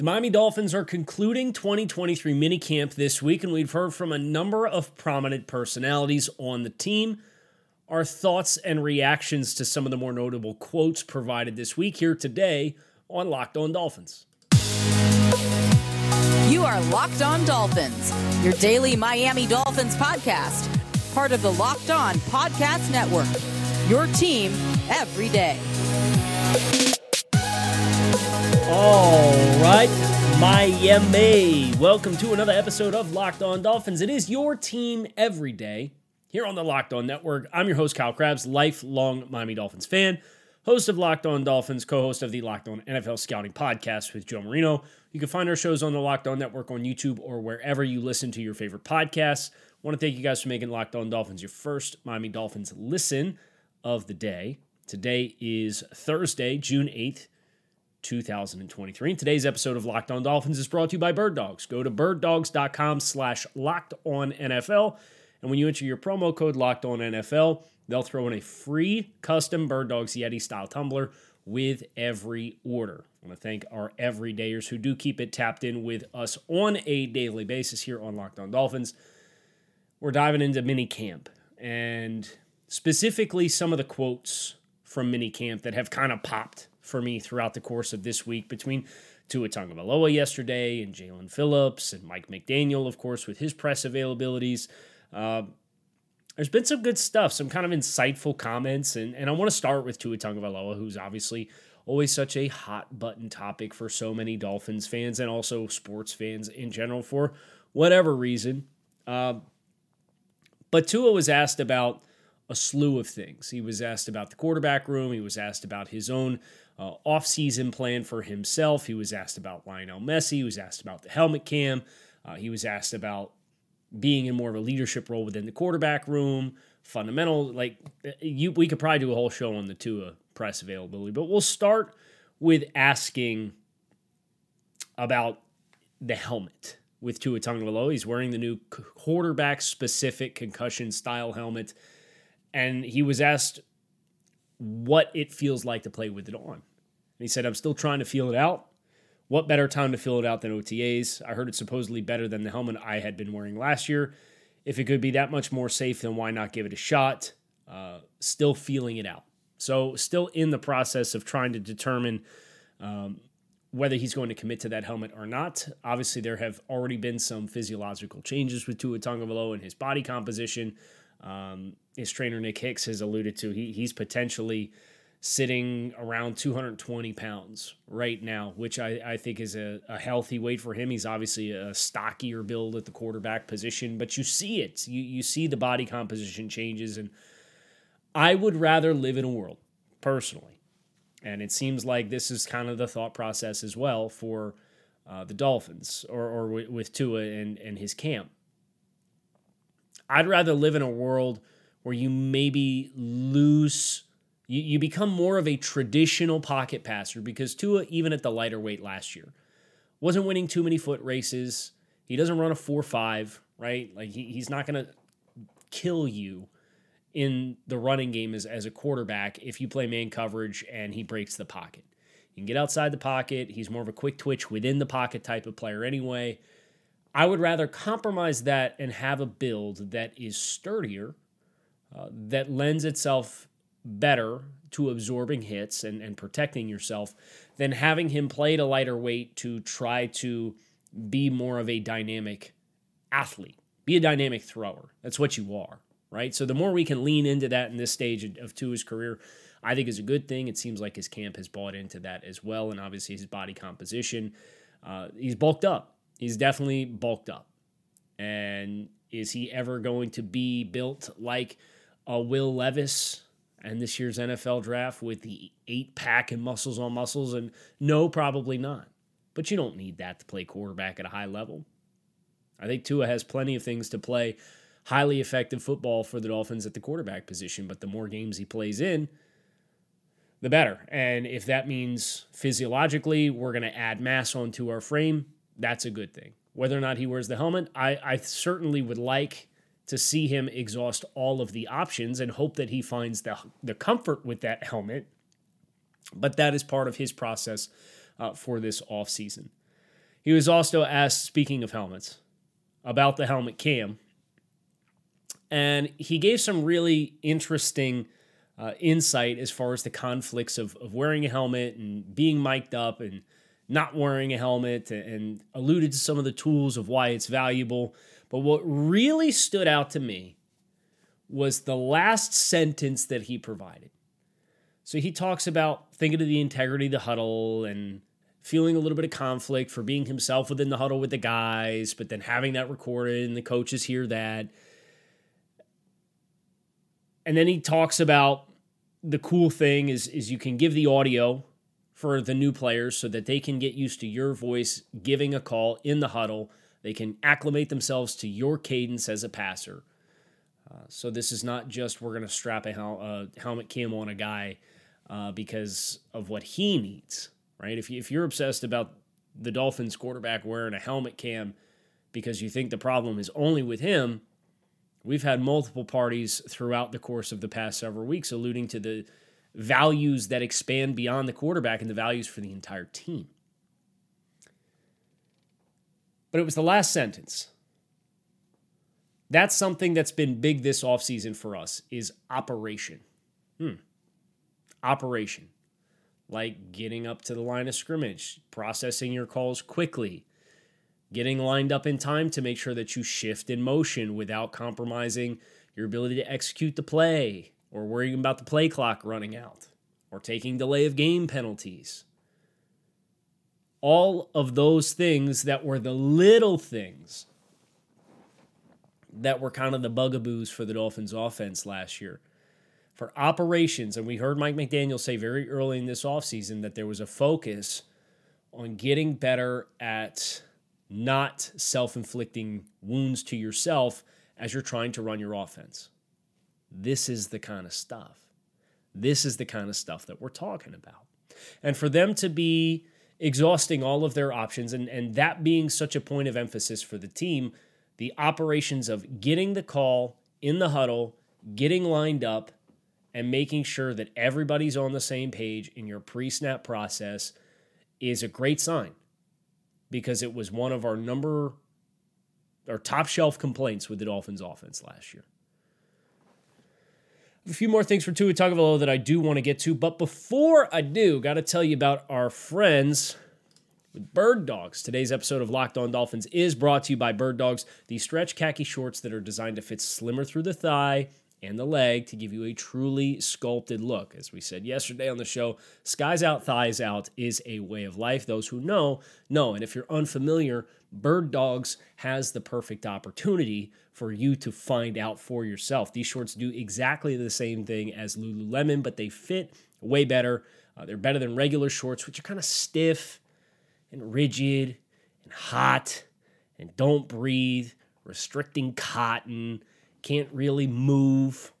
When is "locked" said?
13.28-13.58, 16.84-17.20, 21.52-21.90, 33.12-33.42, 36.62-36.92, 40.96-41.26, 42.42-42.68, 45.98-46.28, 50.70-50.94, 59.84-60.10, 63.54-63.94, 66.56-66.84, 78.16-78.38, 465.50-465.76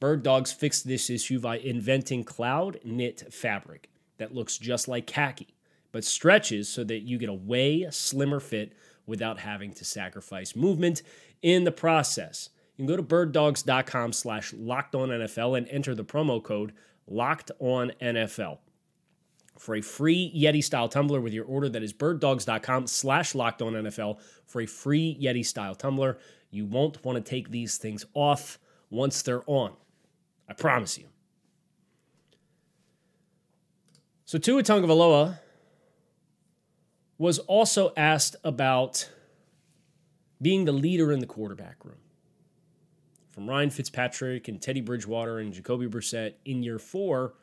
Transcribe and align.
Bird 0.00 0.22
Dogs 0.22 0.52
fixed 0.52 0.86
this 0.86 1.08
issue 1.08 1.40
by 1.40 1.58
inventing 1.58 2.24
cloud 2.24 2.78
knit 2.84 3.32
fabric 3.32 3.88
that 4.18 4.34
looks 4.34 4.58
just 4.58 4.88
like 4.88 5.06
khaki, 5.06 5.54
but 5.92 6.04
stretches 6.04 6.68
so 6.68 6.84
that 6.84 7.00
you 7.00 7.18
get 7.18 7.28
a 7.28 7.34
way 7.34 7.86
slimmer 7.90 8.40
fit 8.40 8.72
without 9.06 9.38
having 9.38 9.72
to 9.72 9.84
sacrifice 9.84 10.54
movement 10.56 11.02
in 11.42 11.64
the 11.64 11.72
process. 11.72 12.50
You 12.76 12.84
can 12.84 12.94
go 12.94 12.96
to 12.96 13.02
birddogs.com 13.02 14.12
slash 14.12 14.52
locked 14.52 14.94
on 14.94 15.08
NFL 15.08 15.56
and 15.56 15.68
enter 15.68 15.94
the 15.94 16.04
promo 16.04 16.42
code 16.42 16.72
locked 17.06 17.50
on 17.58 17.92
NFL 18.00 18.58
for 19.58 19.76
a 19.76 19.80
free 19.80 20.32
Yeti 20.36 20.62
style 20.62 20.88
tumbler 20.88 21.20
with 21.20 21.32
your 21.32 21.44
order 21.44 21.68
that 21.68 21.82
is 21.82 21.92
birddogs.com 21.92 22.86
slash 22.86 23.34
locked 23.34 23.62
on 23.62 23.72
NFL 23.72 24.18
for 24.44 24.60
a 24.60 24.66
free 24.66 25.18
Yeti 25.20 25.44
style 25.44 25.74
tumbler. 25.74 26.18
You 26.50 26.64
won't 26.64 27.04
want 27.04 27.16
to 27.16 27.28
take 27.28 27.50
these 27.50 27.76
things 27.76 28.04
off 28.14 28.58
once 28.90 29.22
they're 29.22 29.42
on. 29.46 29.72
I 30.48 30.54
promise 30.54 30.96
you. 30.96 31.06
So 34.24 34.38
Tua 34.38 34.62
Tagovailoa 34.62 35.38
was 37.18 37.38
also 37.40 37.92
asked 37.96 38.36
about 38.44 39.10
being 40.40 40.64
the 40.64 40.72
leader 40.72 41.12
in 41.12 41.20
the 41.20 41.26
quarterback 41.26 41.84
room. 41.84 41.98
From 43.30 43.48
Ryan 43.48 43.70
Fitzpatrick 43.70 44.48
and 44.48 44.60
Teddy 44.60 44.80
Bridgewater 44.80 45.38
and 45.38 45.52
Jacoby 45.52 45.86
Brissett 45.86 46.34
in 46.44 46.62
year 46.62 46.78
four. 46.78 47.34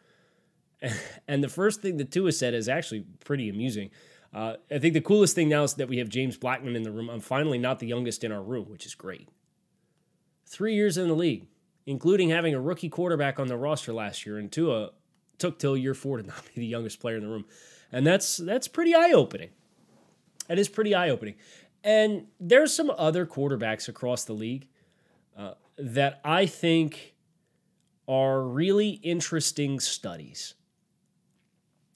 And 1.29 1.41
the 1.41 1.47
first 1.47 1.81
thing 1.81 1.95
that 1.97 2.11
Tua 2.11 2.33
said 2.33 2.53
is 2.53 2.67
actually 2.67 3.05
pretty 3.23 3.47
amusing. 3.47 3.89
Uh, 4.33 4.55
I 4.71 4.79
think 4.79 4.93
the 4.93 5.01
coolest 5.01 5.35
thing 5.35 5.49
now 5.49 5.63
is 5.63 5.75
that 5.75 5.87
we 5.87 5.99
have 5.99 6.09
James 6.09 6.37
Blackman 6.37 6.75
in 6.75 6.83
the 6.83 6.91
room. 6.91 7.09
I'm 7.09 7.19
finally 7.19 7.59
not 7.59 7.79
the 7.79 7.87
youngest 7.87 8.23
in 8.23 8.31
our 8.31 8.41
room, 8.41 8.65
which 8.69 8.85
is 8.85 8.95
great. 8.95 9.29
Three 10.47 10.73
years 10.73 10.97
in 10.97 11.07
the 11.07 11.13
league, 11.13 11.47
including 11.85 12.29
having 12.29 12.55
a 12.55 12.59
rookie 12.59 12.89
quarterback 12.89 13.39
on 13.39 13.47
the 13.47 13.57
roster 13.57 13.93
last 13.93 14.25
year, 14.25 14.39
and 14.39 14.51
Tua 14.51 14.91
took 15.37 15.59
till 15.59 15.77
year 15.77 15.93
four 15.93 16.17
to 16.17 16.23
not 16.27 16.43
be 16.45 16.61
the 16.61 16.65
youngest 16.65 16.99
player 16.99 17.17
in 17.17 17.23
the 17.23 17.29
room, 17.29 17.45
and 17.91 18.07
that's 18.07 18.37
that's 18.37 18.67
pretty 18.67 18.95
eye 18.95 19.11
opening. 19.11 19.49
That 20.47 20.57
is 20.57 20.67
pretty 20.67 20.95
eye 20.95 21.09
opening. 21.09 21.35
And 21.83 22.27
there's 22.39 22.73
some 22.73 22.91
other 22.97 23.25
quarterbacks 23.25 23.87
across 23.87 24.23
the 24.23 24.33
league 24.33 24.67
uh, 25.37 25.53
that 25.77 26.21
I 26.23 26.45
think 26.45 27.13
are 28.07 28.41
really 28.41 28.91
interesting 29.03 29.79
studies 29.79 30.55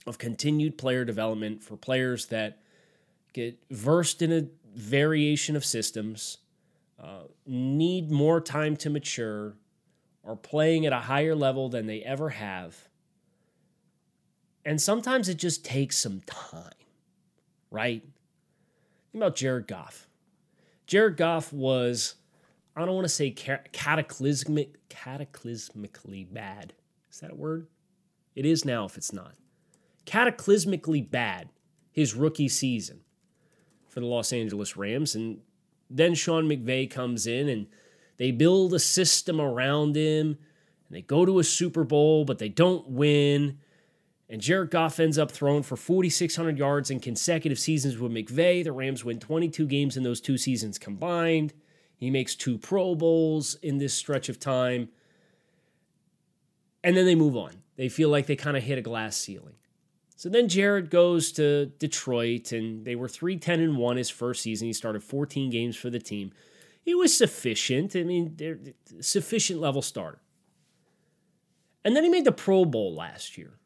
of 0.08 0.18
continued 0.18 0.78
player 0.78 1.06
development 1.06 1.62
for 1.62 1.76
players 1.76 2.28
that 2.28 2.60
get 3.34 3.60
versed 3.70 4.22
in 4.22 4.32
a 4.32 4.48
variation 4.74 5.56
of 5.56 5.66
systems, 5.66 6.38
uh, 7.02 7.24
need 7.46 8.10
more 8.10 8.42
time 8.42 8.76
to 8.78 8.90
mature, 8.90 9.56
are 10.24 10.36
playing 10.36 10.86
at 10.86 10.94
a 10.94 11.00
higher 11.00 11.36
level 11.36 11.70
than 11.70 11.86
they 11.86 12.02
ever 12.02 12.30
have. 12.30 12.88
And 14.66 14.82
sometimes 14.82 15.30
it 15.30 15.36
just 15.36 15.64
takes 15.64 15.98
some 15.98 16.22
time, 16.26 16.72
right? 17.70 18.02
Think 19.12 19.24
about 19.24 19.36
Jared 19.36 19.68
Goff. 19.68 20.08
Jared 20.86 21.18
Goff 21.18 21.54
was, 21.54 22.16
I 22.76 22.86
don't 22.86 22.96
want 22.96 23.06
to 23.06 23.10
say 23.10 23.32
cataclysmic, 23.32 24.90
cataclysmically 24.90 26.32
bad. 26.34 26.74
Is 27.12 27.20
that 27.20 27.32
a 27.32 27.36
word? 27.36 27.68
It 28.36 28.46
is 28.46 28.66
now 28.66 28.86
if 28.86 28.98
it's 28.98 29.14
not. 29.14 29.34
Cataclysmically 30.08 31.10
bad 31.10 31.50
his 31.92 32.16
rookie 32.16 32.48
season 32.50 33.02
for 33.88 34.00
the 34.00 34.06
Los 34.06 34.32
Angeles 34.32 34.78
Rams. 34.78 35.16
And 35.16 35.42
then 35.90 36.16
Sean 36.16 36.48
McVay 36.48 36.90
comes 36.90 37.28
in 37.28 37.50
and 37.50 37.68
they 38.18 38.32
build 38.32 38.74
a 38.74 38.80
system 38.80 39.40
around 39.40 39.96
him 39.96 40.38
and 40.88 40.96
they 40.96 41.02
go 41.02 41.26
to 41.26 41.40
a 41.40 41.44
Super 41.44 41.84
Bowl, 41.84 42.24
but 42.24 42.40
they 42.40 42.50
don't 42.50 42.88
win. 42.90 43.60
And 44.30 44.42
Jared 44.42 44.72
Goff 44.72 45.00
ends 45.00 45.18
up 45.18 45.32
throwing 45.32 45.64
for 45.64 45.76
4,600 45.76 46.58
yards 46.58 46.90
in 46.90 47.00
consecutive 47.00 47.60
seasons 47.60 47.98
with 47.98 48.12
McVay. 48.12 48.64
The 48.64 48.72
Rams 48.72 49.04
win 49.04 49.20
22 49.20 49.68
games 49.68 49.98
in 49.98 50.04
those 50.04 50.22
two 50.22 50.38
seasons 50.38 50.78
combined. 50.78 51.54
He 51.98 52.10
makes 52.10 52.36
two 52.36 52.58
Pro 52.58 52.96
Bowls 52.96 53.56
in 53.62 53.78
this 53.78 53.94
stretch 53.94 54.30
of 54.30 54.40
time. 54.40 54.90
And 56.84 56.96
then 56.96 57.06
they 57.06 57.16
move 57.16 57.36
on. 57.36 57.64
They 57.76 57.90
feel 57.90 58.10
like 58.10 58.28
they 58.28 58.36
kind 58.36 58.56
of 58.56 58.64
hit 58.64 58.78
a 58.78 58.82
glass 58.82 59.18
ceiling. 59.18 59.56
So 60.18 60.30
then 60.30 60.50
Jared 60.50 60.90
goes 60.90 61.32
to 61.34 61.68
Detroit, 61.68 62.52
and 62.52 62.84
they 62.84 62.96
were 62.96 63.08
3 63.08 63.38
10 63.38 63.62
and 63.62 63.78
1 63.78 63.98
his 63.98 64.10
first 64.10 64.42
season. 64.42 64.68
He 64.68 64.74
started 64.74 65.04
14 65.04 65.50
games 65.50 65.78
for 65.78 65.90
the 65.90 66.00
team. 66.00 66.34
He 66.82 66.94
was 66.94 67.16
sufficient. 67.16 67.96
I 67.96 68.04
mean, 68.04 68.34
they're 68.36 68.60
sufficient 69.00 69.62
level 69.62 69.82
starter. 69.82 70.22
And 71.86 71.96
then 71.96 72.04
he 72.04 72.10
made 72.10 72.26
the 72.26 72.32
Pro 72.34 72.66
Bowl 72.66 72.94
last 72.94 73.38
year 73.38 73.60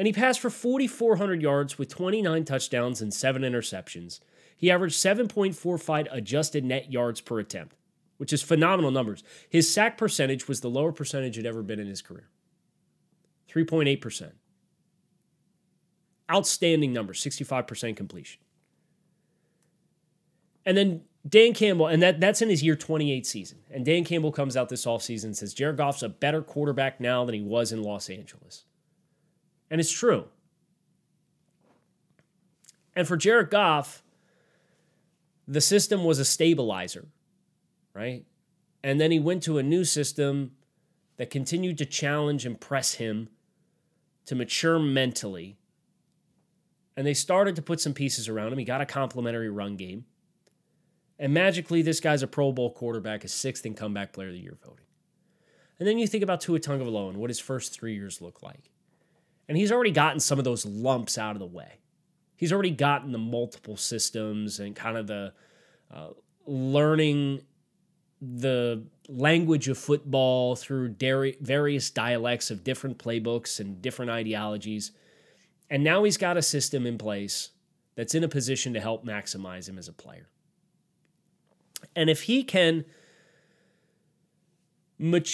and 0.00 0.06
he 0.06 0.14
passed 0.14 0.40
for 0.40 0.48
4,400 0.48 1.42
yards 1.42 1.76
with 1.76 1.90
29 1.90 2.44
touchdowns 2.46 3.02
and 3.02 3.12
7 3.12 3.42
interceptions. 3.42 4.20
He 4.56 4.70
averaged 4.70 4.96
7.45 4.96 6.08
adjusted 6.10 6.64
net 6.64 6.90
yards 6.90 7.20
per 7.20 7.38
attempt, 7.38 7.76
which 8.16 8.32
is 8.32 8.42
phenomenal 8.42 8.90
numbers. 8.90 9.22
His 9.50 9.70
sack 9.70 9.98
percentage 9.98 10.48
was 10.48 10.62
the 10.62 10.70
lower 10.70 10.92
percentage 10.92 11.36
it 11.36 11.44
ever 11.44 11.62
been 11.62 11.80
in 11.80 11.86
his 11.86 12.00
career 12.00 12.30
3.8%. 13.50 14.32
Outstanding 16.30 16.92
number, 16.92 17.12
65% 17.12 17.96
completion. 17.96 18.40
And 20.64 20.76
then 20.76 21.02
Dan 21.28 21.52
Campbell, 21.52 21.86
and 21.86 22.02
that, 22.02 22.20
that's 22.20 22.40
in 22.40 22.48
his 22.48 22.62
year 22.62 22.76
28 22.76 23.26
season. 23.26 23.58
And 23.70 23.84
Dan 23.84 24.04
Campbell 24.04 24.32
comes 24.32 24.56
out 24.56 24.68
this 24.68 24.86
offseason 24.86 25.24
and 25.24 25.36
says 25.36 25.52
Jared 25.52 25.76
Goff's 25.76 26.02
a 26.02 26.08
better 26.08 26.42
quarterback 26.42 27.00
now 27.00 27.24
than 27.24 27.34
he 27.34 27.42
was 27.42 27.72
in 27.72 27.82
Los 27.82 28.08
Angeles. 28.08 28.64
And 29.70 29.80
it's 29.80 29.90
true. 29.90 30.26
And 32.94 33.06
for 33.06 33.16
Jared 33.16 33.50
Goff, 33.50 34.02
the 35.46 35.60
system 35.60 36.04
was 36.04 36.18
a 36.18 36.24
stabilizer, 36.24 37.06
right? 37.94 38.24
And 38.82 39.00
then 39.00 39.10
he 39.10 39.18
went 39.18 39.42
to 39.44 39.58
a 39.58 39.62
new 39.62 39.84
system 39.84 40.52
that 41.16 41.30
continued 41.30 41.76
to 41.78 41.86
challenge 41.86 42.46
and 42.46 42.58
press 42.58 42.94
him 42.94 43.28
to 44.26 44.34
mature 44.34 44.78
mentally. 44.78 45.58
And 46.96 47.06
they 47.06 47.14
started 47.14 47.56
to 47.56 47.62
put 47.62 47.80
some 47.80 47.94
pieces 47.94 48.28
around 48.28 48.52
him. 48.52 48.58
He 48.58 48.64
got 48.64 48.80
a 48.80 48.86
complimentary 48.86 49.48
run 49.48 49.76
game. 49.76 50.04
And 51.18 51.34
magically, 51.34 51.82
this 51.82 52.00
guy's 52.00 52.22
a 52.22 52.26
Pro 52.26 52.50
Bowl 52.50 52.72
quarterback, 52.72 53.24
a 53.24 53.28
sixth 53.28 53.66
in 53.66 53.74
comeback 53.74 54.12
player 54.12 54.28
of 54.28 54.34
the 54.34 54.40
year 54.40 54.56
voting. 54.64 54.86
And 55.78 55.88
then 55.88 55.98
you 55.98 56.06
think 56.06 56.22
about 56.22 56.40
Tua 56.40 56.60
Tagovailoa 56.60 57.10
and 57.10 57.18
what 57.18 57.30
his 57.30 57.40
first 57.40 57.72
three 57.72 57.94
years 57.94 58.20
look 58.20 58.42
like. 58.42 58.70
And 59.48 59.56
he's 59.56 59.72
already 59.72 59.90
gotten 59.90 60.20
some 60.20 60.38
of 60.38 60.44
those 60.44 60.64
lumps 60.64 61.18
out 61.18 61.34
of 61.34 61.40
the 61.40 61.46
way. 61.46 61.80
He's 62.36 62.52
already 62.52 62.70
gotten 62.70 63.12
the 63.12 63.18
multiple 63.18 63.76
systems 63.76 64.60
and 64.60 64.74
kind 64.74 64.96
of 64.96 65.06
the 65.06 65.32
uh, 65.92 66.10
learning 66.46 67.42
the 68.22 68.82
language 69.08 69.68
of 69.68 69.78
football 69.78 70.54
through 70.54 70.94
various 71.40 71.90
dialects 71.90 72.50
of 72.50 72.62
different 72.62 72.98
playbooks 72.98 73.60
and 73.60 73.80
different 73.82 74.10
ideologies. 74.10 74.92
And 75.70 75.84
now 75.84 76.02
he's 76.02 76.16
got 76.16 76.36
a 76.36 76.42
system 76.42 76.84
in 76.84 76.98
place 76.98 77.50
that's 77.94 78.14
in 78.14 78.24
a 78.24 78.28
position 78.28 78.74
to 78.74 78.80
help 78.80 79.04
maximize 79.04 79.68
him 79.68 79.78
as 79.78 79.86
a 79.86 79.92
player. 79.92 80.28
And 81.94 82.10
if 82.10 82.22
he 82.22 82.42
can 82.42 82.84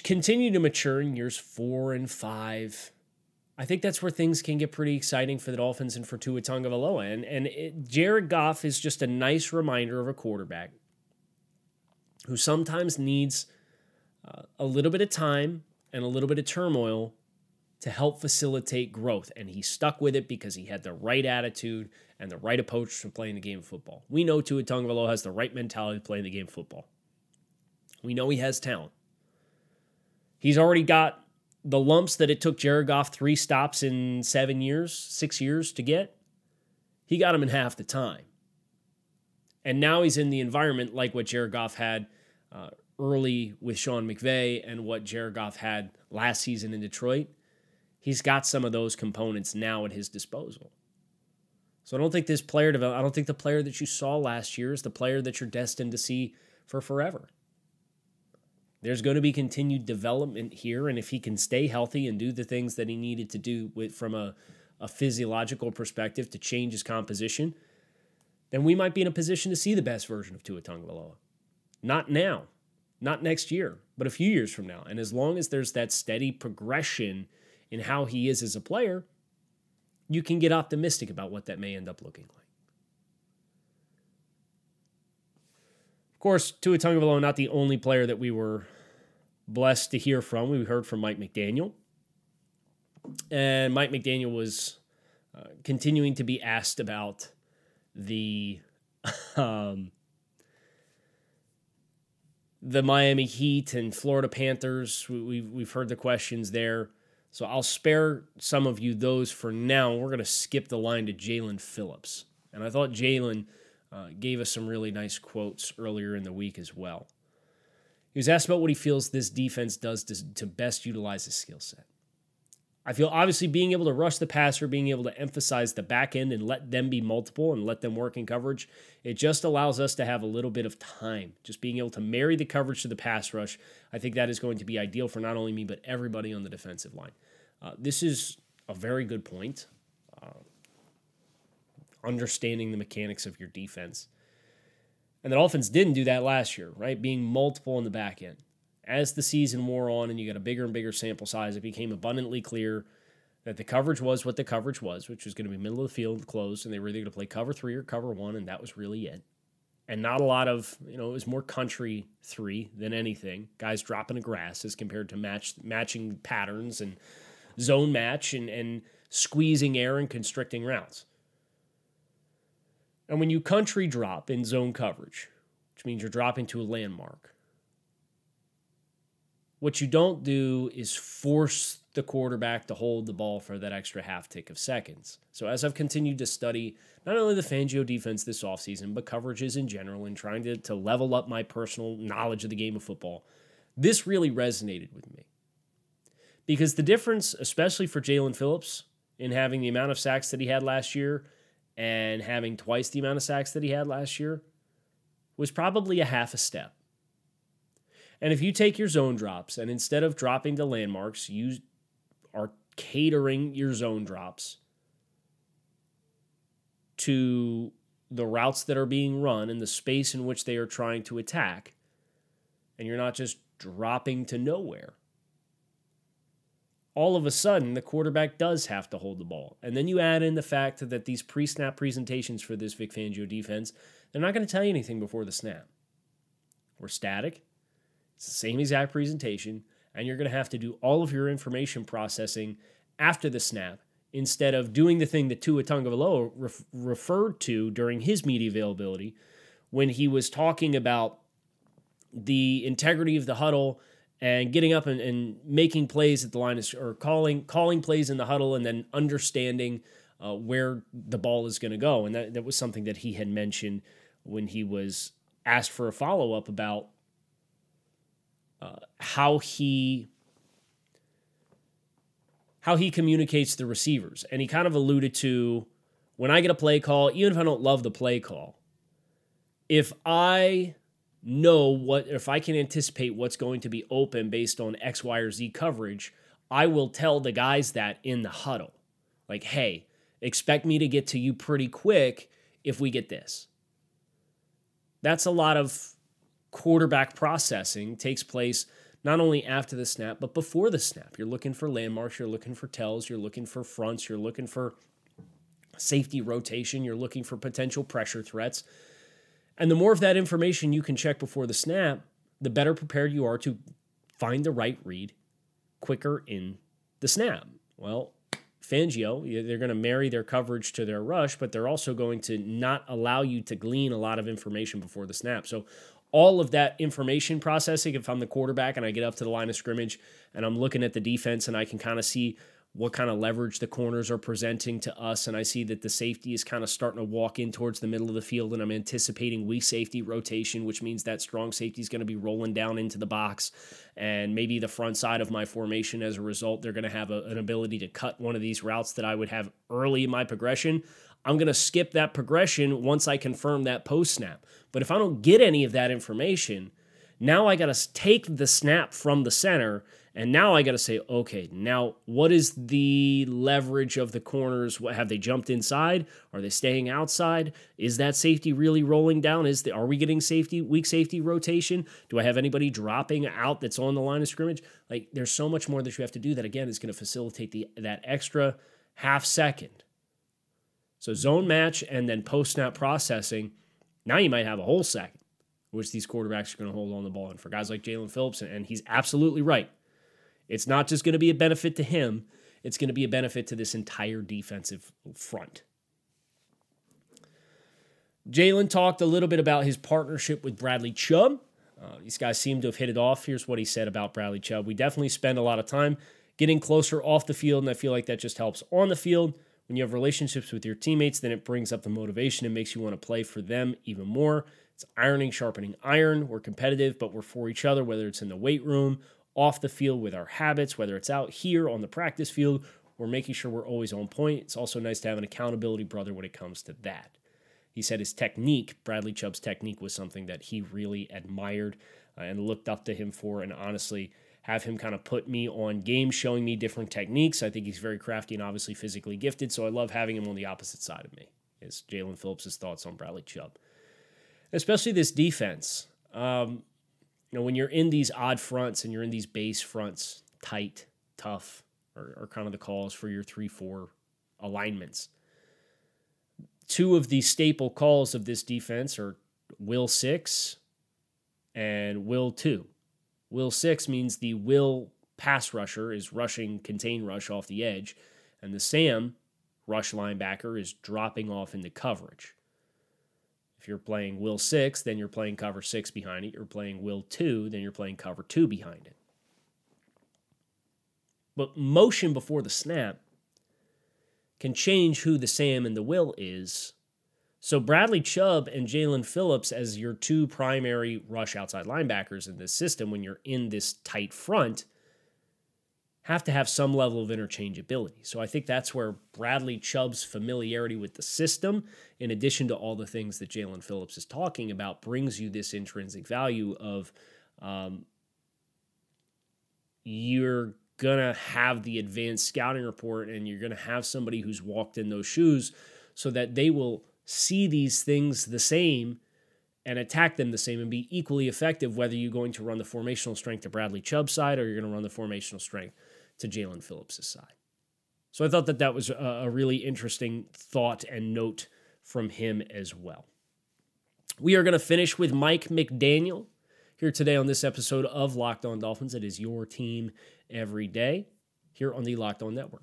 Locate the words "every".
540.31-540.67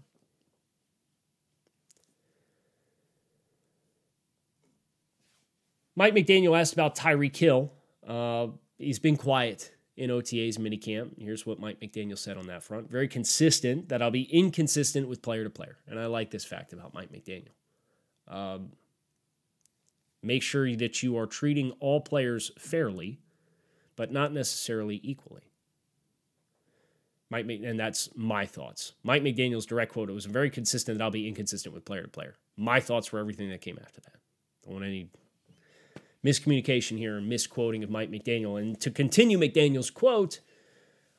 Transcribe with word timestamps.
Mike 5.95 6.15
McDaniel 6.15 6.59
asked 6.59 6.73
about 6.73 6.95
Tyreek 6.95 7.35
Hill. 7.35 7.71
Uh, 8.07 8.47
he's 8.79 8.97
been 8.97 9.17
quiet 9.17 9.71
in 9.95 10.09
OTA's 10.09 10.57
minicamp. 10.57 11.11
Here's 11.19 11.45
what 11.45 11.59
Mike 11.59 11.79
McDaniel 11.79 12.17
said 12.17 12.37
on 12.37 12.47
that 12.47 12.63
front. 12.63 12.89
Very 12.89 13.07
consistent, 13.07 13.89
that 13.89 14.01
I'll 14.01 14.11
be 14.11 14.23
inconsistent 14.23 15.07
with 15.07 15.21
player 15.21 15.43
to 15.43 15.49
player. 15.49 15.77
And 15.87 15.99
I 15.99 16.07
like 16.07 16.31
this 16.31 16.45
fact 16.45 16.73
about 16.73 16.93
Mike 16.93 17.11
McDaniel. 17.11 17.49
Um, 18.27 18.71
make 20.21 20.41
sure 20.41 20.75
that 20.75 21.03
you 21.03 21.17
are 21.17 21.27
treating 21.27 21.71
all 21.79 22.01
players 22.01 22.51
fairly, 22.57 23.19
but 23.95 24.11
not 24.11 24.33
necessarily 24.33 24.99
equally. 25.03 25.43
Mike, 27.29 27.45
and 27.47 27.79
that's 27.79 28.09
my 28.15 28.45
thoughts. 28.45 28.93
Mike 29.03 29.23
McDaniel's 29.23 29.65
direct 29.65 29.93
quote 29.93 30.09
it 30.09 30.13
was 30.13 30.25
very 30.25 30.49
consistent 30.49 30.97
that 30.97 31.03
I'll 31.03 31.11
be 31.11 31.27
inconsistent 31.27 31.73
with 31.73 31.85
player 31.85 32.03
to 32.03 32.07
player. 32.07 32.35
My 32.57 32.79
thoughts 32.79 33.11
were 33.11 33.19
everything 33.19 33.49
that 33.49 33.61
came 33.61 33.79
after 33.81 34.01
that. 34.01 34.15
Don't 34.63 34.73
want 34.73 34.85
any 34.85 35.09
miscommunication 36.23 36.97
here 36.97 37.19
misquoting 37.21 37.83
of 37.83 37.89
Mike 37.89 38.11
McDaniel. 38.11 38.59
And 38.59 38.79
to 38.81 38.89
continue 38.89 39.37
McDaniel's 39.37 39.89
quote, 39.89 40.39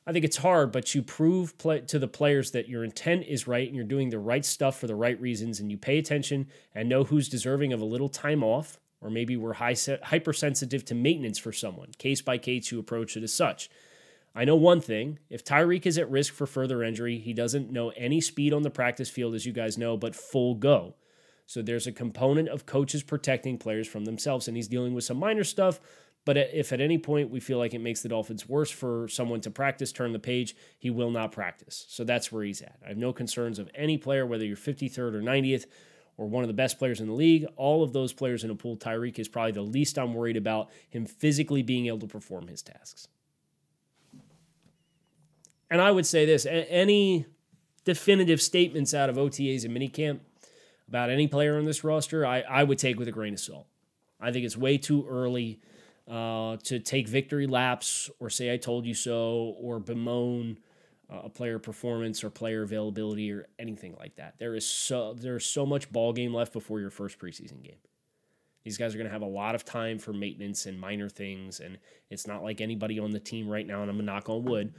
I 0.07 0.11
think 0.11 0.23
it's 0.23 0.37
hard, 0.37 0.71
but 0.71 0.93
you 0.93 1.01
prove 1.01 1.57
play, 1.57 1.81
to 1.81 1.97
the 1.97 2.07
players 2.07 2.51
that 2.51 2.69
your 2.69 2.83
intent 2.83 3.25
is 3.27 3.47
right 3.47 3.65
and 3.65 3.75
you're 3.75 3.85
doing 3.85 4.09
the 4.09 4.19
right 4.19 4.45
stuff 4.45 4.79
for 4.79 4.85
the 4.85 4.95
right 4.95 5.19
reasons, 5.19 5.59
and 5.59 5.71
you 5.71 5.77
pay 5.77 5.97
attention 5.97 6.47
and 6.75 6.87
know 6.87 7.03
who's 7.03 7.27
deserving 7.27 7.73
of 7.73 7.81
a 7.81 7.85
little 7.85 8.09
time 8.09 8.43
off, 8.43 8.79
or 9.01 9.09
maybe 9.09 9.35
we're 9.35 9.53
high 9.53 9.75
hypersensitive 10.03 10.85
to 10.85 10.95
maintenance 10.95 11.39
for 11.39 11.51
someone. 11.51 11.89
Case 11.97 12.21
by 12.21 12.37
case, 12.37 12.71
you 12.71 12.79
approach 12.79 13.17
it 13.17 13.23
as 13.23 13.33
such. 13.33 13.69
I 14.35 14.45
know 14.45 14.55
one 14.55 14.81
thing 14.81 15.17
if 15.29 15.43
Tyreek 15.43 15.85
is 15.85 15.97
at 15.97 16.11
risk 16.11 16.33
for 16.33 16.45
further 16.45 16.83
injury, 16.83 17.17
he 17.17 17.33
doesn't 17.33 17.71
know 17.71 17.89
any 17.91 18.21
speed 18.21 18.53
on 18.53 18.61
the 18.61 18.69
practice 18.69 19.09
field, 19.09 19.33
as 19.33 19.45
you 19.45 19.53
guys 19.53 19.77
know, 19.77 19.97
but 19.97 20.15
full 20.15 20.53
go. 20.53 20.93
So 21.45 21.61
there's 21.61 21.87
a 21.87 21.91
component 21.91 22.49
of 22.49 22.65
coaches 22.65 23.03
protecting 23.03 23.57
players 23.57 23.87
from 23.87 24.05
themselves, 24.05 24.47
and 24.47 24.57
he's 24.57 24.67
dealing 24.67 24.93
with 24.93 25.03
some 25.03 25.17
minor 25.17 25.43
stuff. 25.43 25.79
But 26.25 26.37
if 26.37 26.73
at 26.73 26.81
any 26.81 26.97
point 26.97 27.29
we 27.29 27.39
feel 27.39 27.59
like 27.59 27.75
it 27.75 27.79
makes 27.79 28.01
the 28.01 28.09
Dolphins 28.09 28.49
worse 28.49 28.71
for 28.71 29.07
someone 29.07 29.41
to 29.41 29.51
practice, 29.51 29.91
turn 29.91 30.11
the 30.11 30.19
page, 30.19 30.55
he 30.79 30.89
will 30.89 31.11
not 31.11 31.31
practice. 31.31 31.85
So 31.87 32.03
that's 32.03 32.31
where 32.31 32.43
he's 32.43 32.63
at. 32.63 32.79
I 32.83 32.89
have 32.89 32.97
no 32.97 33.13
concerns 33.13 33.59
of 33.59 33.69
any 33.75 33.97
player, 33.97 34.25
whether 34.25 34.43
you're 34.43 34.57
53rd 34.57 35.13
or 35.13 35.21
90th 35.21 35.65
or 36.17 36.27
one 36.27 36.43
of 36.43 36.47
the 36.47 36.53
best 36.53 36.79
players 36.79 36.99
in 36.99 37.07
the 37.07 37.13
league. 37.13 37.45
All 37.57 37.83
of 37.83 37.93
those 37.93 38.11
players 38.11 38.43
in 38.43 38.49
a 38.49 38.55
pool, 38.55 38.75
Tyreek 38.75 39.19
is 39.19 39.27
probably 39.27 39.51
the 39.51 39.61
least 39.61 39.99
I'm 39.99 40.15
worried 40.15 40.37
about 40.37 40.71
him 40.89 41.05
physically 41.05 41.61
being 41.61 41.85
able 41.85 41.99
to 41.99 42.07
perform 42.07 42.47
his 42.47 42.63
tasks. 42.63 43.07
And 45.69 45.79
I 45.79 45.91
would 45.91 46.07
say 46.07 46.25
this 46.25 46.47
any 46.49 47.27
definitive 47.83 48.41
statements 48.41 48.95
out 48.95 49.09
of 49.09 49.17
OTAs 49.17 49.63
and 49.63 49.75
minicamp 49.75 50.21
about 50.87 51.09
any 51.09 51.27
player 51.27 51.57
on 51.57 51.65
this 51.65 51.83
roster, 51.83 52.25
I, 52.25 52.41
I 52.41 52.63
would 52.63 52.77
take 52.77 52.97
with 52.97 53.07
a 53.07 53.11
grain 53.11 53.33
of 53.33 53.39
salt. 53.39 53.67
I 54.19 54.31
think 54.31 54.45
it's 54.45 54.57
way 54.57 54.77
too 54.77 55.05
early 55.09 55.59
uh, 56.09 56.57
to 56.63 56.79
take 56.79 57.07
victory 57.07 57.47
laps 57.47 58.09
or 58.19 58.29
say 58.29 58.53
I 58.53 58.57
told 58.57 58.85
you 58.85 58.93
so 58.93 59.55
or 59.59 59.79
bemoan 59.79 60.59
uh, 61.11 61.21
a 61.25 61.29
player 61.29 61.59
performance 61.59 62.23
or 62.23 62.29
player 62.29 62.63
availability 62.63 63.31
or 63.31 63.47
anything 63.59 63.95
like 63.99 64.15
that. 64.15 64.35
There 64.39 64.55
is 64.55 64.65
so 64.65 65.13
there's 65.13 65.45
so 65.45 65.65
much 65.65 65.91
ball 65.91 66.13
game 66.13 66.33
left 66.33 66.53
before 66.53 66.79
your 66.79 66.89
first 66.89 67.19
preseason 67.19 67.63
game. 67.63 67.77
These 68.63 68.77
guys 68.77 68.95
are 68.95 68.97
going 68.97 69.07
to 69.07 69.13
have 69.13 69.21
a 69.21 69.27
lot 69.27 69.53
of 69.53 69.63
time 69.63 69.99
for 69.99 70.11
maintenance 70.11 70.65
and 70.65 70.79
minor 70.79 71.07
things. 71.07 71.59
And 71.59 71.77
it's 72.09 72.25
not 72.25 72.43
like 72.43 72.61
anybody 72.61 72.99
on 72.99 73.11
the 73.11 73.19
team 73.19 73.47
right 73.47 73.65
now, 73.65 73.81
and 73.83 73.91
I'm 73.91 73.97
to 73.97 74.03
knock 74.03 74.27
on 74.27 74.43
wood, 74.43 74.73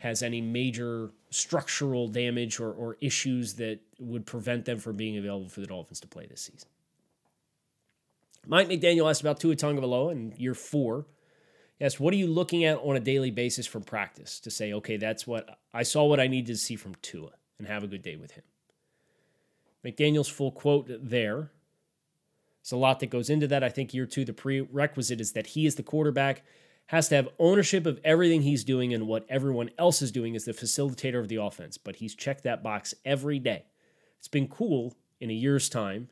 has 0.00 0.22
any 0.22 0.40
major 0.40 1.10
structural 1.30 2.08
damage 2.08 2.58
or, 2.58 2.72
or 2.72 2.96
issues 3.00 3.54
that 3.54 3.78
would 3.98 4.26
prevent 4.26 4.64
them 4.64 4.78
from 4.78 4.96
being 4.96 5.16
available 5.16 5.48
for 5.48 5.60
the 5.60 5.66
Dolphins 5.66 6.00
to 6.00 6.08
play 6.08 6.26
this 6.26 6.40
season. 6.42 6.68
Mike 8.46 8.68
McDaniel 8.68 9.08
asked 9.08 9.20
about 9.20 9.38
Tua 9.38 9.54
Tagovailoa 9.54 10.12
in 10.12 10.34
year 10.38 10.54
four. 10.54 11.06
Yes, 11.78 12.00
what 12.00 12.14
are 12.14 12.16
you 12.16 12.26
looking 12.26 12.64
at 12.64 12.78
on 12.78 12.96
a 12.96 13.00
daily 13.00 13.30
basis 13.30 13.66
from 13.66 13.82
practice 13.82 14.40
to 14.40 14.50
say, 14.50 14.72
okay, 14.72 14.96
that's 14.96 15.26
what 15.26 15.58
I 15.72 15.82
saw 15.82 16.04
what 16.04 16.20
I 16.20 16.26
needed 16.26 16.52
to 16.52 16.58
see 16.58 16.76
from 16.76 16.94
Tua 17.02 17.30
and 17.58 17.68
have 17.68 17.84
a 17.84 17.86
good 17.86 18.02
day 18.02 18.16
with 18.16 18.32
him? 18.32 18.44
McDaniel's 19.84 20.28
full 20.28 20.50
quote 20.50 20.88
there 20.88 21.50
It's 22.62 22.72
a 22.72 22.76
lot 22.76 23.00
that 23.00 23.10
goes 23.10 23.28
into 23.28 23.46
that. 23.48 23.62
I 23.62 23.68
think 23.68 23.92
year 23.92 24.06
two, 24.06 24.24
the 24.24 24.32
prerequisite 24.32 25.20
is 25.20 25.32
that 25.32 25.48
he 25.48 25.66
is 25.66 25.74
the 25.74 25.82
quarterback, 25.82 26.42
has 26.90 27.08
to 27.08 27.14
have 27.14 27.28
ownership 27.38 27.86
of 27.86 28.00
everything 28.02 28.42
he's 28.42 28.64
doing 28.64 28.92
and 28.92 29.06
what 29.06 29.24
everyone 29.28 29.70
else 29.78 30.02
is 30.02 30.10
doing 30.10 30.34
as 30.34 30.44
the 30.44 30.52
facilitator 30.52 31.20
of 31.20 31.28
the 31.28 31.36
offense. 31.36 31.78
But 31.78 31.96
he's 31.96 32.16
checked 32.16 32.42
that 32.42 32.64
box 32.64 32.94
every 33.04 33.38
day. 33.38 33.66
It's 34.18 34.26
been 34.26 34.48
cool 34.48 34.94
in 35.20 35.30
a 35.30 35.34
year's 35.34 35.68
time 35.68 36.08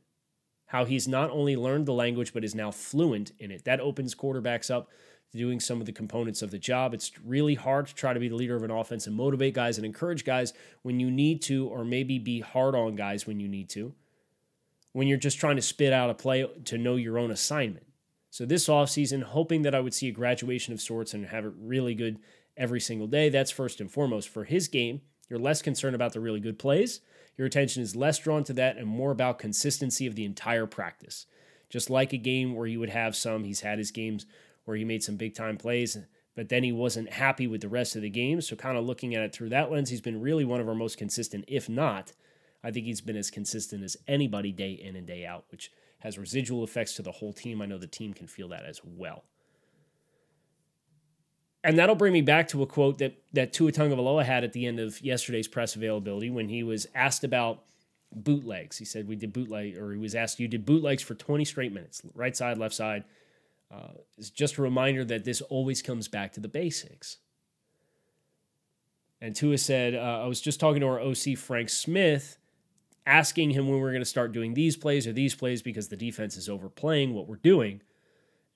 how 0.67 0.85
he's 0.85 1.09
not 1.09 1.31
only 1.31 1.57
learned 1.57 1.87
the 1.87 1.93
language, 1.93 2.33
but 2.33 2.45
is 2.45 2.55
now 2.55 2.71
fluent 2.71 3.33
in 3.41 3.51
it. 3.51 3.65
That 3.65 3.81
opens 3.81 4.15
quarterbacks 4.15 4.71
up 4.71 4.89
to 5.33 5.39
doing 5.39 5.59
some 5.59 5.81
of 5.81 5.87
the 5.87 5.93
components 5.93 6.43
of 6.43 6.53
the 6.53 6.59
job. 6.59 6.95
It's 6.95 7.11
really 7.25 7.55
hard 7.57 7.89
to 7.89 7.95
try 7.95 8.13
to 8.13 8.21
be 8.21 8.29
the 8.29 8.37
leader 8.37 8.55
of 8.55 8.63
an 8.63 8.71
offense 8.71 9.09
and 9.09 9.17
motivate 9.17 9.55
guys 9.55 9.79
and 9.79 9.85
encourage 9.85 10.25
guys 10.25 10.53
when 10.83 11.01
you 11.01 11.11
need 11.11 11.43
to, 11.43 11.67
or 11.67 11.85
maybe 11.85 12.21
be 12.21 12.39
hard 12.39 12.77
on 12.77 12.95
guys 12.95 13.27
when 13.27 13.41
you 13.41 13.49
need 13.49 13.69
to 13.71 13.95
when 14.93 15.07
you're 15.07 15.19
just 15.19 15.39
trying 15.39 15.57
to 15.57 15.63
spit 15.63 15.93
out 15.93 16.11
a 16.11 16.15
play 16.15 16.45
to 16.65 16.79
know 16.79 16.97
your 16.97 17.19
own 17.19 17.31
assignment. 17.31 17.88
So 18.39 18.47
this 18.47 18.69
offseason, 18.69 19.25
hoping 19.25 19.63
that 19.63 19.75
I 19.75 19.81
would 19.81 19.93
see 19.93 20.07
a 20.07 20.13
graduation 20.13 20.73
of 20.73 20.81
sorts 20.81 21.13
and 21.13 21.27
have 21.27 21.45
it 21.45 21.53
really 21.59 21.97
good 21.97 22.21
every 22.57 22.79
single 22.79 23.09
day. 23.09 23.31
That's 23.31 23.51
first 23.51 23.81
and 23.81 23.91
foremost. 23.91 24.29
For 24.29 24.45
his 24.45 24.69
game, 24.69 25.01
you're 25.29 25.41
less 25.41 25.61
concerned 25.61 25.97
about 25.97 26.13
the 26.13 26.21
really 26.21 26.39
good 26.39 26.57
plays. 26.57 27.01
Your 27.37 27.49
attention 27.49 27.83
is 27.83 27.97
less 27.97 28.17
drawn 28.21 28.45
to 28.45 28.53
that 28.53 28.77
and 28.77 28.87
more 28.87 29.11
about 29.11 29.41
consistency 29.41 30.07
of 30.07 30.15
the 30.15 30.25
entire 30.25 30.67
practice. 30.67 31.27
Just 31.69 31.91
like 31.91 32.13
a 32.13 32.17
game 32.17 32.55
where 32.55 32.69
you 32.69 32.79
would 32.79 32.91
have 32.91 33.17
some, 33.17 33.43
he's 33.43 33.63
had 33.63 33.79
his 33.79 33.91
games 33.91 34.25
where 34.67 34.77
he 34.77 34.85
made 34.85 35.03
some 35.03 35.17
big 35.17 35.35
time 35.35 35.57
plays, 35.57 35.99
but 36.37 36.49
then 36.49 36.63
he 36.63 36.71
wasn't 36.71 37.15
happy 37.15 37.49
with 37.49 37.61
the 37.61 37.69
rest 37.69 37.97
of 37.97 38.03
the 38.03 38.09
game. 38.09 38.41
So, 38.41 38.55
kind 38.55 38.79
of 38.79 38.85
looking 38.85 39.17
at 39.17 39.25
it 39.25 39.33
through 39.33 39.49
that 39.49 39.73
lens, 39.73 39.91
he's 39.91 40.01
been 40.01 40.21
really 40.21 40.45
one 40.45 40.61
of 40.61 40.69
our 40.69 40.77
most 40.77 40.97
consistent, 40.97 41.45
if 41.49 41.69
not 41.69 42.13
I 42.63 42.71
think 42.71 42.87
he's 42.87 43.01
been 43.01 43.17
as 43.17 43.31
consistent 43.31 43.85
as 43.85 43.97
anybody 44.07 44.53
day 44.53 44.73
in 44.73 44.97
and 44.97 45.07
day 45.07 45.25
out, 45.25 45.45
which 45.51 45.71
has 46.01 46.19
residual 46.19 46.65
effects 46.65 46.95
to 46.95 47.03
the 47.03 47.13
whole 47.13 47.33
team. 47.33 47.61
I 47.61 47.67
know 47.67 47.79
the 47.79 47.87
team 47.87 48.15
can 48.15 48.27
feel 48.27 48.49
that 48.49 48.65
as 48.65 48.81
well. 48.85 49.25
And 51.65 51.79
that'll 51.79 51.97
bring 51.97 52.13
me 52.13 52.23
back 52.23 52.49
to 52.49 52.63
a 52.63 52.67
quote 52.67 52.99
that 52.99 53.19
that 53.33 53.53
Tua 53.53 53.73
Tagovailoa 53.73 54.25
had 54.25 54.45
at 54.45 54.53
the 54.53 54.67
end 54.67 54.79
of 54.79 55.03
yesterday's 55.03 55.49
press 55.49 55.75
availability 55.75 56.31
when 56.31 56.49
he 56.49 56.63
was 56.63 56.87
asked 56.95 57.25
about 57.25 57.65
bootlegs. 58.13 58.79
He 58.79 58.85
said 58.85 59.09
we 59.09 59.17
did 59.17 59.33
bootleg, 59.33 59.77
or 59.77 59.93
he 59.93 59.99
was 59.99 60.15
asked, 60.15 60.39
"You 60.39 60.49
did 60.49 60.65
bootlegs 60.65 61.03
for 61.03 61.15
20 61.15 61.45
straight 61.45 61.73
minutes, 61.73 62.01
right 62.15 62.37
side, 62.37 62.59
left 62.59 62.75
side, 62.75 63.05
uh, 63.71 63.93
is 64.17 64.31
just 64.31 64.57
a 64.57 64.63
reminder 64.63 65.05
that 65.05 65.25
this 65.25 65.41
always 65.43 65.83
comes 65.83 66.09
back 66.09 66.33
to 66.35 66.41
the 66.41 66.49
basics. 66.49 67.19
And 69.21 69.35
Tua 69.35 69.59
said, 69.59 69.95
uh, 69.95 70.23
I 70.23 70.27
was 70.27 70.41
just 70.41 70.61
talking 70.61 70.81
to 70.81 70.87
our 70.87 71.01
OC, 71.01 71.37
Frank 71.37 71.69
Smith, 71.69 72.39
asking 73.09 73.51
him 73.51 73.67
when 73.67 73.81
we 73.81 73.89
are 73.89 73.93
going 73.93 74.03
to 74.03 74.05
start 74.05 74.33
doing 74.33 74.53
these 74.53 74.77
plays 74.77 75.07
or 75.07 75.13
these 75.13 75.35
plays 75.35 75.63
because 75.63 75.89
the 75.89 75.97
defense 75.97 76.37
is 76.37 76.49
overplaying 76.49 77.15
what 77.15 77.27
we're 77.27 77.37
doing. 77.37 77.81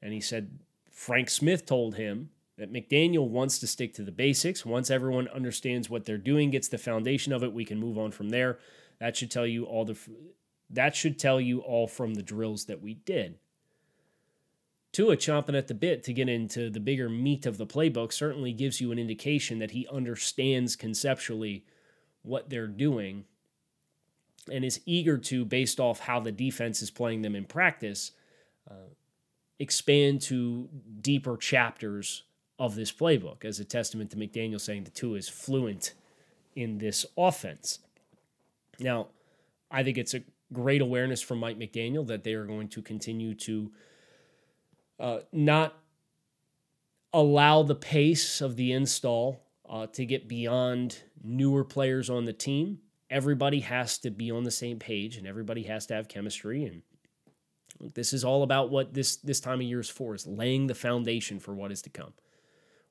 And 0.02 0.12
he 0.12 0.20
said, 0.20 0.58
Frank 0.90 1.30
Smith 1.30 1.64
told 1.64 1.94
him 1.94 2.28
that 2.58 2.72
McDaniel 2.72 3.28
wants 3.28 3.58
to 3.60 3.66
stick 3.66 3.94
to 3.94 4.02
the 4.02 4.12
basics. 4.12 4.66
Once 4.66 4.90
everyone 4.90 5.26
understands 5.28 5.88
what 5.88 6.04
they're 6.04 6.18
doing, 6.18 6.50
gets 6.50 6.68
the 6.68 6.76
foundation 6.76 7.32
of 7.32 7.42
it, 7.42 7.54
we 7.54 7.64
can 7.64 7.80
move 7.80 7.96
on 7.96 8.12
from 8.12 8.28
there. 8.28 8.58
That 9.00 9.16
should 9.16 9.30
tell 9.30 9.46
you 9.46 9.64
all 9.64 9.86
the 9.86 9.98
that 10.68 10.96
should 10.96 11.18
tell 11.18 11.40
you 11.40 11.60
all 11.60 11.86
from 11.86 12.14
the 12.14 12.22
drills 12.22 12.66
that 12.66 12.80
we 12.80 12.94
did. 12.94 13.38
Tua 14.92 15.16
chomping 15.16 15.56
at 15.56 15.68
the 15.68 15.74
bit 15.74 16.02
to 16.04 16.12
get 16.12 16.28
into 16.28 16.70
the 16.70 16.80
bigger 16.80 17.08
meat 17.08 17.46
of 17.46 17.58
the 17.58 17.66
playbook 17.66 18.12
certainly 18.12 18.52
gives 18.52 18.80
you 18.80 18.92
an 18.92 18.98
indication 18.98 19.58
that 19.58 19.72
he 19.72 19.88
understands 19.90 20.76
conceptually 20.76 21.64
what 22.22 22.48
they're 22.48 22.66
doing 22.66 23.24
and 24.50 24.64
is 24.64 24.80
eager 24.86 25.18
to, 25.18 25.44
based 25.44 25.78
off 25.78 26.00
how 26.00 26.20
the 26.20 26.32
defense 26.32 26.82
is 26.82 26.90
playing 26.90 27.22
them 27.22 27.36
in 27.36 27.44
practice, 27.44 28.12
uh, 28.70 28.88
expand 29.58 30.20
to 30.22 30.68
deeper 31.00 31.36
chapters 31.36 32.24
of 32.58 32.74
this 32.74 32.92
playbook 32.92 33.44
as 33.44 33.60
a 33.60 33.64
testament 33.64 34.10
to 34.10 34.16
McDaniel 34.16 34.60
saying 34.60 34.84
the 34.84 34.90
two 34.90 35.14
is 35.14 35.28
fluent 35.28 35.94
in 36.54 36.78
this 36.78 37.06
offense. 37.16 37.78
Now, 38.78 39.08
I 39.70 39.82
think 39.82 39.98
it's 39.98 40.14
a 40.14 40.22
great 40.52 40.82
awareness 40.82 41.22
from 41.22 41.38
Mike 41.38 41.58
McDaniel 41.58 42.06
that 42.08 42.24
they 42.24 42.34
are 42.34 42.44
going 42.44 42.68
to 42.68 42.82
continue 42.82 43.34
to 43.34 43.70
uh, 45.00 45.18
not 45.32 45.76
allow 47.12 47.62
the 47.62 47.74
pace 47.74 48.40
of 48.40 48.56
the 48.56 48.72
install 48.72 49.42
uh, 49.68 49.86
to 49.88 50.04
get 50.04 50.28
beyond 50.28 51.02
newer 51.22 51.64
players 51.64 52.10
on 52.10 52.24
the 52.24 52.32
team. 52.32 52.78
Everybody 53.12 53.60
has 53.60 53.98
to 53.98 54.10
be 54.10 54.30
on 54.30 54.44
the 54.44 54.50
same 54.50 54.78
page 54.78 55.18
and 55.18 55.26
everybody 55.26 55.64
has 55.64 55.86
to 55.86 55.94
have 55.94 56.08
chemistry. 56.08 56.64
And 56.64 56.82
this 57.94 58.14
is 58.14 58.24
all 58.24 58.42
about 58.42 58.70
what 58.70 58.94
this, 58.94 59.16
this 59.16 59.38
time 59.38 59.60
of 59.60 59.66
year 59.66 59.80
is 59.80 59.90
for, 59.90 60.14
is 60.14 60.26
laying 60.26 60.66
the 60.66 60.74
foundation 60.74 61.38
for 61.38 61.54
what 61.54 61.70
is 61.70 61.82
to 61.82 61.90
come. 61.90 62.14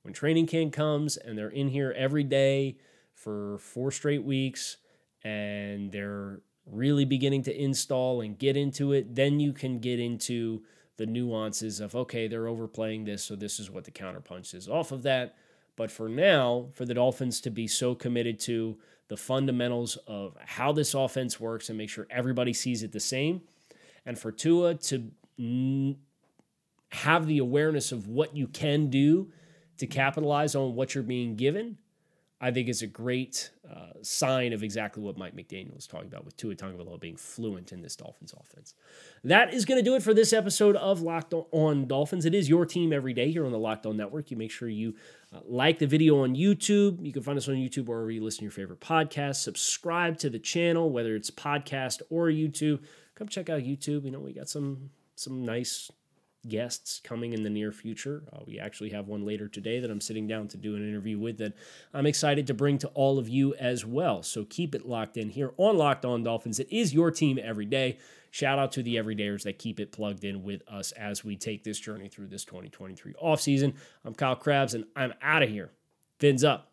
When 0.03 0.13
training 0.13 0.45
camp 0.45 0.73
comes 0.73 1.17
and 1.17 1.35
they're 1.35 1.49
in 1.49 1.69
here 1.69 1.93
every 1.97 2.23
day 2.23 2.77
for 3.15 3.57
four 3.57 3.91
straight 3.91 4.23
weeks 4.23 4.77
and 5.23 5.91
they're 5.91 6.41
really 6.65 7.05
beginning 7.05 7.43
to 7.43 7.59
install 7.59 8.21
and 8.21 8.37
get 8.37 8.55
into 8.55 8.93
it, 8.93 9.15
then 9.15 9.39
you 9.39 9.53
can 9.53 9.79
get 9.79 9.99
into 9.99 10.61
the 10.97 11.05
nuances 11.07 11.79
of 11.79 11.95
okay, 11.95 12.27
they're 12.27 12.47
overplaying 12.47 13.05
this, 13.05 13.23
so 13.23 13.35
this 13.35 13.59
is 13.59 13.71
what 13.71 13.85
the 13.85 13.91
counterpunch 13.91 14.53
is 14.53 14.69
off 14.69 14.91
of 14.91 15.01
that. 15.01 15.35
But 15.75 15.89
for 15.89 16.07
now, 16.07 16.67
for 16.73 16.85
the 16.85 16.93
Dolphins 16.93 17.41
to 17.41 17.49
be 17.49 17.67
so 17.67 17.95
committed 17.95 18.39
to 18.41 18.77
the 19.11 19.17
fundamentals 19.17 19.97
of 20.07 20.37
how 20.39 20.71
this 20.71 20.93
offense 20.93 21.37
works 21.37 21.67
and 21.67 21.77
make 21.77 21.89
sure 21.89 22.07
everybody 22.09 22.53
sees 22.53 22.81
it 22.81 22.93
the 22.93 22.99
same, 23.01 23.41
and 24.05 24.17
for 24.17 24.31
Tua 24.31 24.75
to 24.75 25.11
n- 25.37 25.97
have 26.93 27.27
the 27.27 27.39
awareness 27.39 27.91
of 27.91 28.07
what 28.07 28.37
you 28.37 28.47
can 28.47 28.89
do 28.89 29.29
to 29.79 29.85
capitalize 29.85 30.55
on 30.55 30.75
what 30.75 30.95
you're 30.95 31.03
being 31.03 31.35
given, 31.35 31.77
I 32.43 32.49
think 32.49 32.69
is 32.69 32.81
a 32.81 32.87
great 32.87 33.51
uh, 33.69 34.01
sign 34.01 34.51
of 34.51 34.63
exactly 34.63 35.03
what 35.03 35.15
Mike 35.15 35.35
McDaniel 35.35 35.77
is 35.77 35.85
talking 35.85 36.07
about 36.07 36.25
with 36.25 36.35
Tua 36.37 36.55
Tagovailoa 36.55 36.99
being 36.99 37.15
fluent 37.15 37.71
in 37.71 37.83
this 37.83 37.95
Dolphins 37.95 38.33
offense. 38.33 38.73
That 39.23 39.53
is 39.53 39.63
going 39.63 39.77
to 39.77 39.87
do 39.87 39.95
it 39.95 40.01
for 40.01 40.15
this 40.15 40.33
episode 40.33 40.75
of 40.75 41.03
Locked 41.03 41.35
On 41.51 41.87
Dolphins. 41.87 42.25
It 42.25 42.33
is 42.33 42.49
your 42.49 42.65
team 42.65 42.91
every 42.91 43.13
day 43.13 43.31
here 43.31 43.45
on 43.45 43.51
the 43.51 43.59
Locked 43.59 43.85
On 43.85 43.95
Network. 43.95 44.31
You 44.31 44.37
make 44.37 44.49
sure 44.49 44.67
you 44.67 44.95
uh, 45.31 45.41
like 45.45 45.77
the 45.77 45.85
video 45.85 46.23
on 46.23 46.35
YouTube. 46.35 47.05
You 47.05 47.13
can 47.13 47.21
find 47.21 47.37
us 47.37 47.47
on 47.47 47.55
YouTube 47.55 47.87
or 47.87 47.93
wherever 47.93 48.11
you 48.11 48.23
listen 48.23 48.39
to 48.39 48.45
your 48.45 48.51
favorite 48.51 48.79
podcast. 48.79 49.35
Subscribe 49.35 50.17
to 50.17 50.29
the 50.31 50.39
channel, 50.39 50.91
whether 50.91 51.15
it's 51.15 51.29
podcast 51.29 52.01
or 52.09 52.29
YouTube. 52.29 52.79
Come 53.13 53.27
check 53.27 53.51
out 53.51 53.61
YouTube. 53.61 54.03
You 54.03 54.09
know 54.09 54.19
we 54.19 54.33
got 54.33 54.49
some 54.49 54.89
some 55.13 55.45
nice 55.45 55.91
guests 56.47 56.99
coming 57.03 57.33
in 57.33 57.43
the 57.43 57.49
near 57.49 57.71
future. 57.71 58.23
Uh, 58.33 58.39
we 58.45 58.59
actually 58.59 58.89
have 58.89 59.07
one 59.07 59.25
later 59.25 59.47
today 59.47 59.79
that 59.79 59.91
I'm 59.91 60.01
sitting 60.01 60.27
down 60.27 60.47
to 60.49 60.57
do 60.57 60.75
an 60.75 60.87
interview 60.87 61.19
with 61.19 61.37
that 61.37 61.53
I'm 61.93 62.05
excited 62.05 62.47
to 62.47 62.53
bring 62.53 62.77
to 62.79 62.87
all 62.89 63.19
of 63.19 63.29
you 63.29 63.53
as 63.55 63.85
well. 63.85 64.23
So 64.23 64.45
keep 64.45 64.73
it 64.73 64.87
locked 64.87 65.17
in 65.17 65.29
here 65.29 65.51
on 65.57 65.77
Locked 65.77 66.05
On 66.05 66.23
Dolphins. 66.23 66.59
It 66.59 66.71
is 66.71 66.93
your 66.93 67.11
team 67.11 67.39
every 67.41 67.65
day. 67.65 67.97
Shout 68.31 68.59
out 68.59 68.71
to 68.73 68.83
the 68.83 68.95
everydayers 68.95 69.43
that 69.43 69.59
keep 69.59 69.79
it 69.79 69.91
plugged 69.91 70.23
in 70.23 70.43
with 70.43 70.61
us 70.67 70.91
as 70.93 71.23
we 71.23 71.35
take 71.35 71.63
this 71.63 71.79
journey 71.79 72.07
through 72.07 72.27
this 72.27 72.45
2023 72.45 73.13
offseason. 73.13 73.75
I'm 74.05 74.15
Kyle 74.15 74.35
Crabbs 74.35 74.73
and 74.73 74.85
I'm 74.95 75.13
out 75.21 75.43
of 75.43 75.49
here. 75.49 75.71
Fins 76.19 76.43
up. 76.43 76.70